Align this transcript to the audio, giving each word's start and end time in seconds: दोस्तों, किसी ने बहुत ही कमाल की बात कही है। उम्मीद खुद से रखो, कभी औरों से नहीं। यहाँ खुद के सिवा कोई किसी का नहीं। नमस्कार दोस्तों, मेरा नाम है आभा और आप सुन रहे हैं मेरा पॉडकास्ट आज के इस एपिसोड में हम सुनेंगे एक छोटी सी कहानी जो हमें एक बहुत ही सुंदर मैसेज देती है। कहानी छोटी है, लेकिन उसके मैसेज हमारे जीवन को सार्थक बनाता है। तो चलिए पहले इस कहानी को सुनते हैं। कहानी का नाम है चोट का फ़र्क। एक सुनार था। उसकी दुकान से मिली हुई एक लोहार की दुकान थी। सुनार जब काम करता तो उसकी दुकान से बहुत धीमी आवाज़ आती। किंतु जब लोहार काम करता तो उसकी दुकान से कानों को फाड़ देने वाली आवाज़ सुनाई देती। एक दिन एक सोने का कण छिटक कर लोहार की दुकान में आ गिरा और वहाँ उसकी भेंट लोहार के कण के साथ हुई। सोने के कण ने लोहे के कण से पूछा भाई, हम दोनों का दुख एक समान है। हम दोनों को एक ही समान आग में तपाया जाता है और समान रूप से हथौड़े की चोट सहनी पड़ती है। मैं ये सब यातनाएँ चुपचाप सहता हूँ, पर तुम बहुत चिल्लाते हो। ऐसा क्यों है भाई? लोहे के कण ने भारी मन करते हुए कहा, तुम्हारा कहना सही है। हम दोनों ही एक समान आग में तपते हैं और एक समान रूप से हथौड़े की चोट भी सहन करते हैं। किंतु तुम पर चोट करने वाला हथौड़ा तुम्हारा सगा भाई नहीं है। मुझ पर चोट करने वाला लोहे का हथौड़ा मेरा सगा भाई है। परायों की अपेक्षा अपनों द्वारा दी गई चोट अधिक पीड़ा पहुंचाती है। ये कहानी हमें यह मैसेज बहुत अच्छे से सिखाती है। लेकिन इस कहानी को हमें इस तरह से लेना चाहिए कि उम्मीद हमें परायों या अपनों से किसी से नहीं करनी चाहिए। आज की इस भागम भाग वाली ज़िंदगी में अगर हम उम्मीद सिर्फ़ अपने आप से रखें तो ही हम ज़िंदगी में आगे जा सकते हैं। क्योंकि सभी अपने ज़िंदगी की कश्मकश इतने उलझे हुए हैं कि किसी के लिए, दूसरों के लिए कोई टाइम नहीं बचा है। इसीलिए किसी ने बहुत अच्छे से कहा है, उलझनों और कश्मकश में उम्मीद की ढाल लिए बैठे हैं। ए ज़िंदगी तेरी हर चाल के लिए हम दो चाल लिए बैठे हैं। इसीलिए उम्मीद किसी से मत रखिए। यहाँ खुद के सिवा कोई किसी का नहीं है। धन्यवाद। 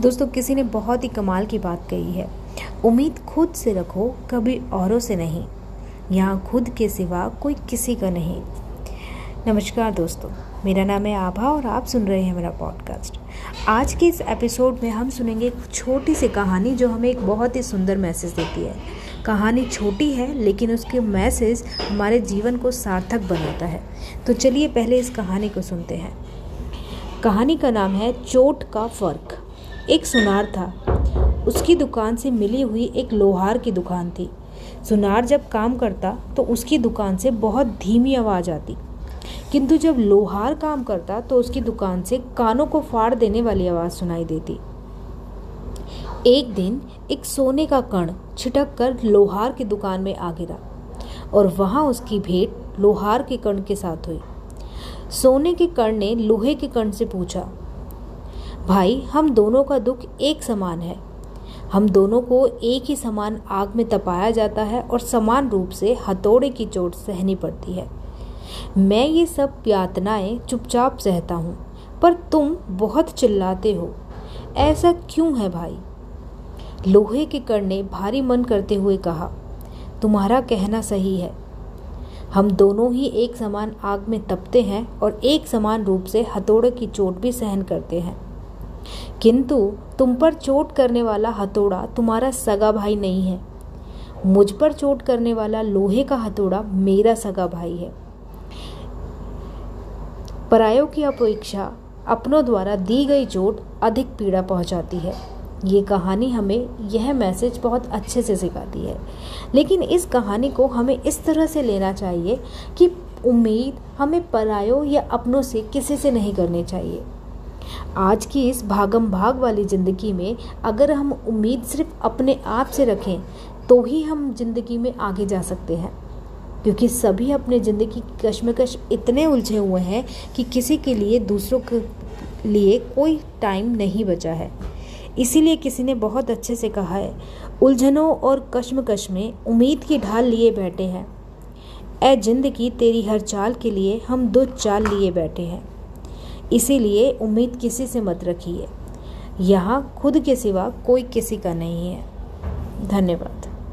दोस्तों, 0.00 0.26
किसी 0.26 0.54
ने 0.54 0.62
बहुत 0.62 1.04
ही 1.04 1.08
कमाल 1.08 1.46
की 1.46 1.58
बात 1.58 1.86
कही 1.90 2.12
है। 2.12 2.28
उम्मीद 2.84 3.18
खुद 3.18 3.52
से 3.52 3.72
रखो, 3.72 4.14
कभी 4.30 4.60
औरों 4.72 4.98
से 4.98 5.16
नहीं। 5.16 5.44
यहाँ 6.12 6.44
खुद 6.46 6.68
के 6.68 6.88
सिवा 6.88 7.28
कोई 7.28 7.54
किसी 7.54 7.94
का 7.94 8.10
नहीं। 8.10 8.42
नमस्कार 9.46 9.92
दोस्तों, 9.92 10.30
मेरा 10.64 10.84
नाम 10.84 11.06
है 11.06 11.14
आभा 11.14 11.50
और 11.50 11.66
आप 11.66 11.86
सुन 11.86 12.06
रहे 12.06 12.22
हैं 12.22 12.34
मेरा 12.34 12.50
पॉडकास्ट 12.50 13.18
आज 13.68 13.94
के 13.94 14.06
इस 14.06 14.20
एपिसोड 14.20 14.80
में 14.82 14.90
हम 14.90 15.10
सुनेंगे 15.10 15.46
एक 15.46 15.54
छोटी 15.72 16.14
सी 16.14 16.28
कहानी 16.28 16.74
जो 16.74 16.88
हमें 16.88 17.08
एक 17.08 17.26
बहुत 17.26 17.56
ही 17.56 17.62
सुंदर 17.62 17.96
मैसेज 17.96 18.30
देती 18.30 18.64
है। 18.64 18.74
कहानी 19.26 19.64
छोटी 19.64 20.12
है, 20.12 20.34
लेकिन 20.34 20.74
उसके 20.74 21.00
मैसेज 21.00 21.64
हमारे 21.90 22.20
जीवन 22.20 22.56
को 22.56 22.70
सार्थक 22.70 23.20
बनाता 23.20 23.66
है। 23.66 23.82
तो 24.26 24.32
चलिए 24.32 24.68
पहले 24.68 24.98
इस 24.98 25.10
कहानी 25.10 25.48
को 25.48 25.62
सुनते 25.62 25.96
हैं। 25.96 26.16
कहानी 27.24 27.56
का 27.56 27.70
नाम 27.70 27.94
है 27.94 28.24
चोट 28.24 28.62
का 28.62 28.86
फ़र्क। 28.86 29.41
एक 29.90 30.04
सुनार 30.06 30.46
था। 30.46 31.44
उसकी 31.46 31.74
दुकान 31.76 32.16
से 32.16 32.30
मिली 32.30 32.60
हुई 32.62 32.84
एक 32.96 33.12
लोहार 33.12 33.58
की 33.58 33.72
दुकान 33.72 34.10
थी। 34.10 34.28
सुनार 34.88 35.24
जब 35.24 35.48
काम 35.48 35.76
करता 35.76 36.12
तो 36.36 36.42
उसकी 36.42 36.78
दुकान 36.78 37.16
से 37.16 37.30
बहुत 37.30 37.66
धीमी 37.82 38.14
आवाज़ 38.14 38.50
आती। 38.50 38.76
किंतु 39.52 39.76
जब 39.76 39.96
लोहार 39.98 40.54
काम 40.54 40.82
करता 40.82 41.20
तो 41.20 41.36
उसकी 41.36 41.60
दुकान 41.60 42.02
से 42.02 42.18
कानों 42.36 42.66
को 42.66 42.80
फाड़ 42.80 43.14
देने 43.14 43.42
वाली 43.42 43.66
आवाज़ 43.68 43.92
सुनाई 43.92 44.24
देती। 44.24 44.58
एक 46.26 46.52
दिन 46.54 46.80
एक 47.10 47.24
सोने 47.24 47.66
का 47.66 47.80
कण 47.80 48.12
छिटक 48.38 48.74
कर 48.74 48.96
लोहार 49.04 49.52
की 49.52 49.64
दुकान 49.64 50.00
में 50.00 50.14
आ 50.16 50.30
गिरा 50.32 50.58
और 51.34 51.46
वहाँ 51.46 51.84
उसकी 51.84 52.18
भेंट 52.18 52.80
लोहार 52.80 53.22
के 53.22 53.36
कण 53.36 53.62
के 53.62 53.76
साथ 53.76 54.06
हुई। 54.08 54.20
सोने 55.10 55.54
के 55.54 55.66
कण 55.66 55.96
ने 55.96 56.14
लोहे 56.14 56.54
के 56.54 56.68
कण 56.68 56.90
से 56.90 57.04
पूछा 57.04 57.48
भाई, 58.68 59.00
हम 59.02 59.30
दोनों 59.30 59.62
का 59.64 59.78
दुख 59.78 59.98
एक 60.20 60.42
समान 60.42 60.80
है। 60.80 60.96
हम 61.72 61.88
दोनों 61.88 62.20
को 62.20 62.46
एक 62.46 62.84
ही 62.84 62.96
समान 62.96 63.40
आग 63.50 63.74
में 63.76 63.88
तपाया 63.88 64.30
जाता 64.30 64.62
है 64.62 64.82
और 64.82 65.00
समान 65.00 65.48
रूप 65.50 65.70
से 65.70 65.96
हथौड़े 66.08 66.50
की 66.50 66.66
चोट 66.66 66.94
सहनी 66.94 67.34
पड़ती 67.34 67.72
है। 67.72 67.88
मैं 68.78 69.06
ये 69.06 69.26
सब 69.26 69.62
यातनाएँ 69.66 70.38
चुपचाप 70.38 70.98
सहता 70.98 71.34
हूँ, 71.34 71.56
पर 72.02 72.14
तुम 72.32 72.56
बहुत 72.68 73.10
चिल्लाते 73.10 73.74
हो। 73.74 73.94
ऐसा 74.56 74.92
क्यों 74.92 75.38
है 75.38 75.48
भाई? 75.48 75.76
लोहे 76.88 77.26
के 77.26 77.40
कण 77.40 77.66
ने 77.66 77.82
भारी 77.82 78.20
मन 78.20 78.44
करते 78.44 78.74
हुए 78.74 78.96
कहा, 78.96 79.30
तुम्हारा 80.02 80.40
कहना 80.40 80.80
सही 80.80 81.20
है। 81.20 81.32
हम 82.34 82.50
दोनों 82.50 82.92
ही 82.92 83.06
एक 83.06 83.36
समान 83.36 83.76
आग 83.84 84.08
में 84.08 84.22
तपते 84.26 84.62
हैं 84.62 85.00
और 85.00 85.20
एक 85.24 85.46
समान 85.46 85.84
रूप 85.84 86.04
से 86.04 86.26
हथौड़े 86.36 86.70
की 86.70 86.86
चोट 86.86 87.18
भी 87.18 87.32
सहन 87.32 87.62
करते 87.62 88.00
हैं। 88.00 88.31
किंतु 89.22 89.72
तुम 89.98 90.14
पर 90.14 90.34
चोट 90.34 90.72
करने 90.72 91.02
वाला 91.02 91.30
हथौड़ा 91.30 91.86
तुम्हारा 91.86 92.30
सगा 92.30 92.72
भाई 92.72 92.96
नहीं 92.96 93.22
है। 93.22 93.40
मुझ 94.26 94.50
पर 94.52 94.72
चोट 94.72 95.02
करने 95.02 95.34
वाला 95.34 95.62
लोहे 95.62 96.04
का 96.04 96.16
हथौड़ा 96.16 96.62
मेरा 96.62 97.14
सगा 97.14 97.46
भाई 97.46 97.76
है। 97.76 97.92
परायों 100.50 100.86
की 100.86 101.02
अपेक्षा 101.02 101.72
अपनों 102.06 102.44
द्वारा 102.44 102.76
दी 102.76 103.04
गई 103.04 103.26
चोट 103.26 103.60
अधिक 103.82 104.06
पीड़ा 104.06 104.42
पहुंचाती 104.42 104.96
है। 104.96 105.14
ये 105.64 105.82
कहानी 105.82 106.30
हमें 106.30 106.88
यह 106.88 107.12
मैसेज 107.12 107.58
बहुत 107.58 107.86
अच्छे 107.86 108.22
से 108.22 108.36
सिखाती 108.36 108.80
है। 108.80 108.98
लेकिन 109.54 109.82
इस 109.82 110.06
कहानी 110.06 110.48
को 110.48 110.66
हमें 110.66 111.02
इस 111.02 111.24
तरह 111.24 111.46
से 111.46 111.62
लेना 111.62 111.92
चाहिए 111.92 112.40
कि 112.78 112.90
उम्मीद 113.26 113.74
हमें 113.98 114.30
परायों 114.30 114.84
या 114.84 115.02
अपनों 115.02 115.42
से 115.42 115.62
किसी 115.62 115.96
से 115.96 116.10
नहीं 116.10 116.34
करनी 116.34 116.64
चाहिए। 116.64 117.02
आज 117.98 118.26
की 118.26 118.48
इस 118.50 118.64
भागम 118.66 119.10
भाग 119.10 119.38
वाली 119.38 119.64
ज़िंदगी 119.64 120.12
में 120.12 120.36
अगर 120.64 120.92
हम 120.92 121.12
उम्मीद 121.12 121.62
सिर्फ़ 121.62 121.94
अपने 122.02 122.38
आप 122.46 122.66
से 122.66 122.84
रखें 122.84 123.22
तो 123.68 123.82
ही 123.82 124.02
हम 124.02 124.32
ज़िंदगी 124.34 124.78
में 124.78 124.94
आगे 124.94 125.26
जा 125.26 125.42
सकते 125.42 125.76
हैं। 125.76 125.92
क्योंकि 126.62 126.88
सभी 126.88 127.30
अपने 127.32 127.58
ज़िंदगी 127.60 127.86
की 127.92 128.28
कश्मकश 128.28 128.76
इतने 128.92 129.26
उलझे 129.26 129.56
हुए 129.56 129.80
हैं 129.80 130.04
कि 130.36 130.44
किसी 130.44 130.76
के 130.76 130.94
लिए, 130.94 131.18
दूसरों 131.18 131.60
के 131.72 131.80
लिए 132.48 132.78
कोई 132.94 133.18
टाइम 133.42 133.70
नहीं 133.76 134.04
बचा 134.04 134.32
है। 134.32 134.50
इसीलिए 135.18 135.56
किसी 135.56 135.82
ने 135.82 135.94
बहुत 135.94 136.30
अच्छे 136.30 136.56
से 136.56 136.68
कहा 136.68 136.94
है, 136.94 137.14
उलझनों 137.62 138.08
और 138.10 138.50
कश्मकश 138.54 139.10
में 139.10 139.32
उम्मीद 139.46 139.84
की 139.84 139.98
ढाल 139.98 140.24
लिए 140.24 140.50
बैठे 140.50 140.84
हैं। 140.84 141.06
ए 142.02 142.16
ज़िंदगी 142.16 142.70
तेरी 142.70 143.02
हर 143.02 143.20
चाल 143.20 143.54
के 143.54 143.70
लिए 143.70 144.00
हम 144.08 144.26
दो 144.28 144.44
चाल 144.44 144.86
लिए 144.86 145.10
बैठे 145.10 145.42
हैं। 145.42 145.62
इसीलिए 146.52 147.10
उम्मीद 147.12 147.56
किसी 147.56 147.86
से 147.86 148.00
मत 148.00 148.24
रखिए। 148.24 148.66
यहाँ 149.40 149.94
खुद 149.98 150.18
के 150.18 150.36
सिवा 150.36 150.68
कोई 150.86 151.02
किसी 151.02 151.36
का 151.36 151.54
नहीं 151.54 151.92
है। 151.92 152.04
धन्यवाद। 152.88 153.41